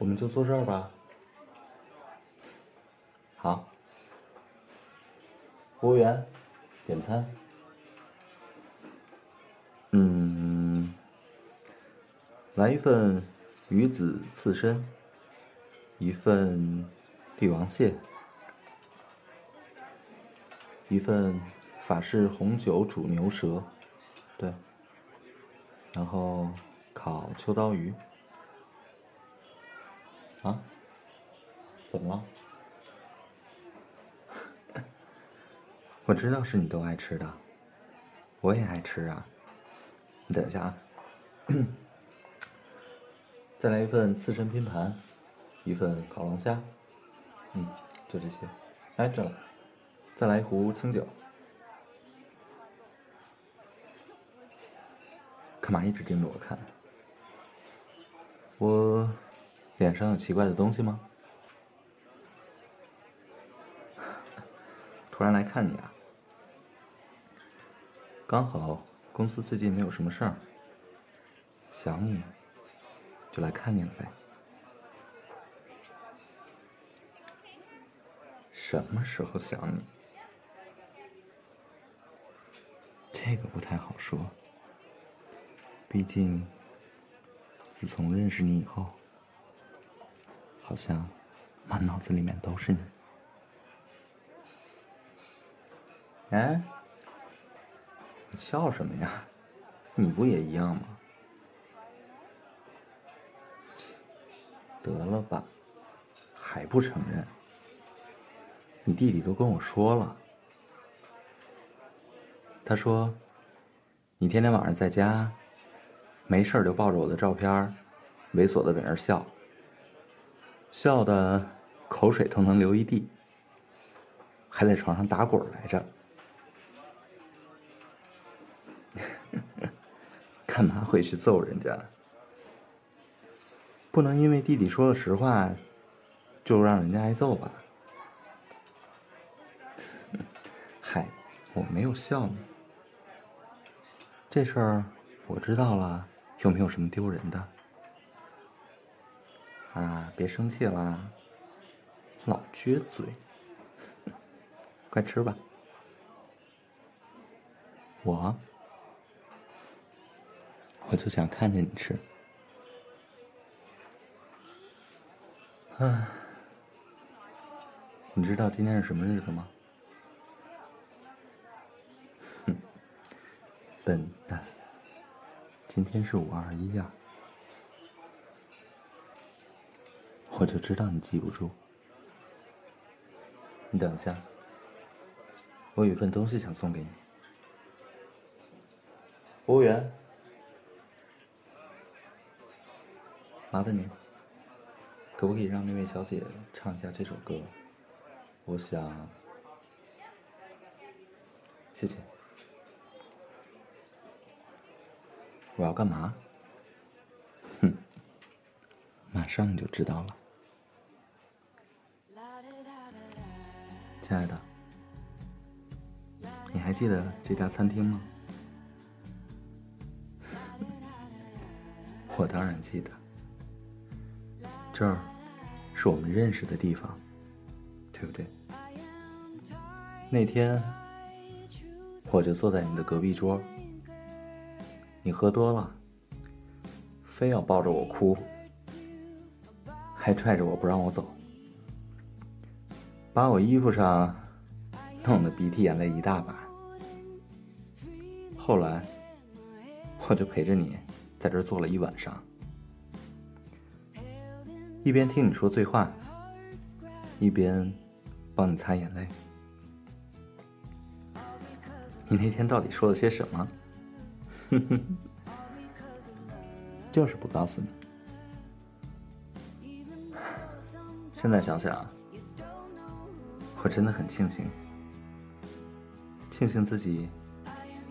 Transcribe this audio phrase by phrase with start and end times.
[0.00, 0.90] 我们就坐这儿吧。
[3.36, 3.68] 好，
[5.78, 6.26] 服务员，
[6.86, 7.22] 点餐。
[9.90, 10.94] 嗯，
[12.54, 13.22] 来一份
[13.68, 14.82] 鱼子刺身，
[15.98, 16.88] 一份
[17.36, 17.94] 帝王蟹，
[20.88, 21.38] 一份
[21.84, 23.62] 法式红酒煮牛舌，
[24.38, 24.50] 对，
[25.92, 26.48] 然后
[26.94, 27.92] 烤秋刀鱼。
[30.42, 30.58] 啊？
[31.90, 32.24] 怎么了？
[36.06, 37.28] 我知道是你都爱吃的，
[38.40, 39.26] 我也爱吃啊。
[40.28, 40.74] 你等一下啊，
[43.58, 44.96] 再来一份刺身拼盘，
[45.64, 46.62] 一份烤龙虾，
[47.54, 47.66] 嗯，
[48.08, 48.36] 就这些。
[48.96, 49.32] 哎，对了，
[50.14, 51.04] 再来一壶清酒。
[55.60, 56.56] 干嘛一直盯着我看？
[58.58, 59.10] 我。
[59.80, 61.00] 脸上有奇怪的东西吗？
[65.10, 65.90] 突然来看你啊，
[68.26, 70.36] 刚好公司最近没有什么事儿，
[71.72, 72.22] 想你，
[73.32, 74.06] 就来看你了呗。
[78.52, 79.80] 什么时候想你？
[83.10, 84.18] 这个不太好说，
[85.88, 86.46] 毕竟
[87.72, 88.84] 自从认识你以后。
[90.70, 91.04] 好像
[91.66, 92.78] 满脑子里面都是你。
[96.30, 96.62] 哎，
[98.30, 99.20] 你笑什么呀？
[99.96, 100.82] 你不也一样吗？
[104.80, 105.42] 得了吧，
[106.32, 107.26] 还不承认？
[108.84, 110.16] 你弟弟都跟我说了，
[112.64, 113.12] 他说
[114.18, 115.28] 你天天晚上在家
[116.28, 117.50] 没事就抱着我的照片，
[118.34, 119.26] 猥琐的在那儿笑。
[120.72, 121.44] 笑的
[121.88, 123.08] 口水都能流一地，
[124.48, 125.84] 还在床上打滚来着。
[130.46, 131.78] 干嘛回去揍人家？
[133.92, 135.50] 不能因为弟弟说了实话，
[136.44, 137.50] 就让人家挨揍吧？
[140.80, 141.06] 嗨，
[141.52, 142.36] 我没有笑你。
[144.28, 144.84] 这事儿
[145.26, 146.06] 我知道了，
[146.42, 147.48] 有没有什么丢人的？
[149.74, 150.98] 啊，别生气啦，
[152.24, 153.06] 老撅嘴，
[154.90, 155.36] 快吃吧。
[158.02, 158.34] 我，
[160.88, 161.96] 我就想看着你吃。
[165.78, 166.06] 唉，
[168.12, 169.48] 你知道今天是什么日子吗？
[172.44, 172.56] 哼，
[173.84, 174.44] 笨蛋，
[175.68, 176.90] 今天是五二一呀。
[180.40, 181.50] 我就知道你记不住。
[183.70, 184.16] 你等一下，
[185.74, 186.86] 我有一份东西想送给你。
[189.44, 189.92] 服务员，
[193.50, 193.86] 麻烦您，
[195.14, 196.22] 可不可以让那位小姐
[196.54, 197.38] 唱一下这首歌？
[198.46, 198.90] 我想，
[201.74, 201.98] 谢谢。
[205.56, 206.14] 我要干嘛？
[207.60, 207.74] 哼，
[209.12, 210.16] 马上你就知道了。
[214.10, 214.36] 亲爱的，
[216.52, 218.00] 你还记得这家餐厅吗？
[222.16, 222.90] 我当然记得，
[224.72, 224.98] 这儿
[225.74, 226.92] 是我们认识的地方，
[227.92, 228.26] 对不对？
[230.10, 230.60] 那天
[232.10, 233.40] 我就坐在你的隔壁桌，
[235.04, 235.72] 你喝多了，
[237.04, 238.18] 非要抱着我哭，
[239.94, 241.06] 还拽着我不让我走。
[243.20, 244.16] 把我衣服上
[245.04, 246.38] 弄得鼻涕眼泪一大把，
[248.34, 248.82] 后来
[250.08, 250.78] 我就陪着你
[251.18, 252.18] 在这坐了一晚上，
[254.82, 255.92] 一边听你说醉话，
[257.18, 257.70] 一边
[258.34, 259.06] 帮你擦眼泪。
[262.08, 263.48] 你那天到底说了些什么？
[264.48, 264.80] 哼哼，
[266.90, 267.68] 就是不告诉你。
[271.12, 271.86] 现在想想。
[273.62, 274.50] 我真的很庆幸，
[276.30, 277.08] 庆幸自己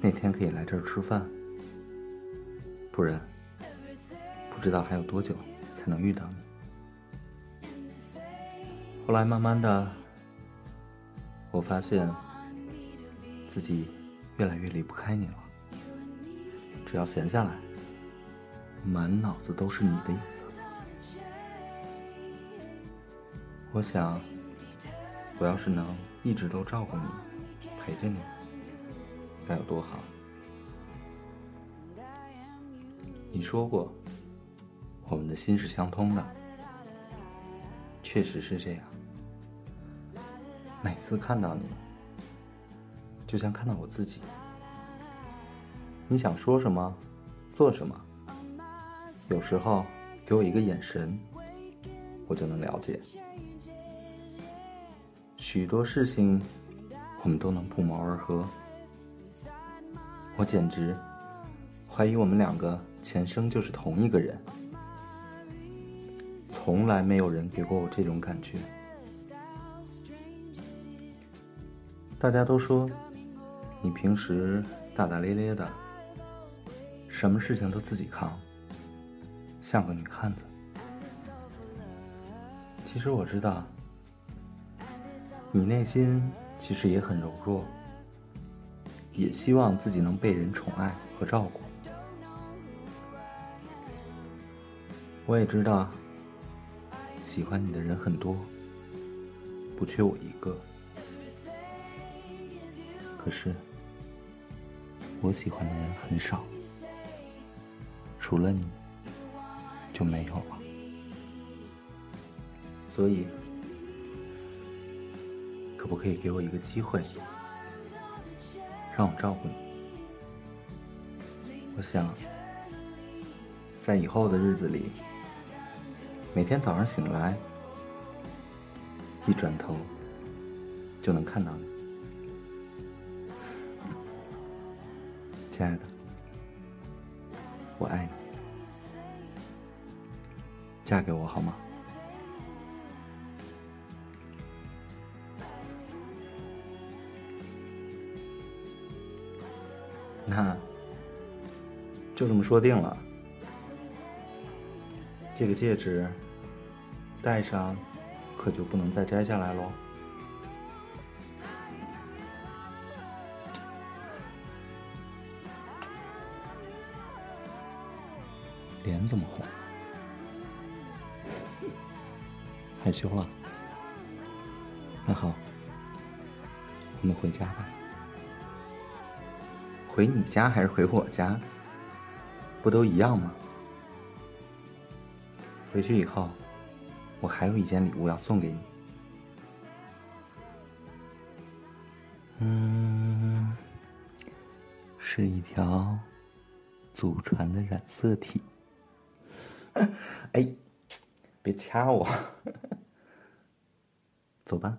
[0.02, 1.24] 那天可以来这儿吃饭，
[2.92, 3.22] 不然
[4.50, 5.36] 不知道还有多久
[5.78, 7.70] 才能遇到你。
[9.06, 9.88] 后来慢慢的，
[11.52, 12.10] 我发现
[13.48, 13.88] 自己
[14.38, 15.36] 越来越离不开你了。
[16.86, 17.52] 只要闲下来，
[18.84, 20.44] 满脑子都是你的影子。
[23.72, 24.20] 我想，
[25.40, 25.86] 我要是能
[26.22, 27.04] 一直都照顾你，
[27.80, 28.20] 陪着你，
[29.48, 30.00] 该有多好。
[33.32, 33.90] 你说过，
[35.08, 36.36] 我们的心是相通的，
[38.04, 38.84] 确实是这样。
[40.82, 41.62] 每次看到你，
[43.26, 44.20] 就像看到我自己。
[46.10, 46.94] 你想说什么，
[47.54, 47.96] 做什么，
[49.30, 49.86] 有时候
[50.26, 51.18] 给我一个眼神，
[52.28, 53.00] 我就能了解。
[55.52, 56.40] 许多事情，
[57.24, 58.46] 我们都能不谋而合。
[60.38, 60.96] 我简直
[61.90, 64.40] 怀疑我们两个前生就是同一个人。
[66.52, 68.60] 从来没有人给过我这种感觉。
[72.20, 72.88] 大家都说
[73.82, 74.64] 你平时
[74.96, 75.68] 大大咧咧的。
[77.08, 78.40] 什么事情都自己扛，
[79.64, 80.44] 像个女汉子。
[82.86, 83.66] 其实我知道，
[85.52, 86.22] 你内心
[86.60, 87.66] 其实也很柔弱，
[89.14, 91.60] 也希望自己能被人宠爱和照顾。
[95.26, 95.90] 我也知道，
[97.26, 98.38] 喜欢你的人很多，
[99.76, 100.56] 不缺我一个。
[103.18, 103.56] 可是，
[105.20, 106.44] 我喜欢的人很少。
[108.20, 108.68] 除了你，
[109.92, 110.60] 就没有了。
[112.96, 113.26] 所以，
[115.80, 117.02] 可不可以给我一个机会，
[118.98, 119.54] 让我照顾你？
[121.78, 122.14] 我想，
[123.80, 124.92] 在以后的日子里，
[126.34, 127.34] 每天早上醒来，
[129.26, 129.78] 一转头
[131.02, 131.64] 就能看到你，
[135.50, 135.80] 亲爱的，
[137.78, 138.10] 我爱你。
[140.84, 141.56] 嫁给我好吗？
[150.30, 150.56] 那
[152.16, 152.96] 就这么说定了。
[155.36, 156.08] 这个戒指
[157.22, 157.76] 戴上，
[158.38, 159.72] 可就不能再摘下来喽。
[168.84, 169.46] 脸怎么红？
[172.84, 173.28] 害羞了，
[175.06, 175.34] 那好，
[177.02, 177.68] 我们回家吧。
[179.90, 181.38] 回你家还是回我家？
[182.64, 183.34] 不都一样吗？
[185.74, 186.30] 回去以后，
[187.20, 188.60] 我还有一件礼物要送给你。
[192.40, 193.56] 嗯，
[194.98, 195.98] 是一条
[196.94, 198.42] 祖传的染色体。
[200.34, 200.48] 哎。
[201.42, 202.06] 别掐我，
[204.46, 204.78] 走吧。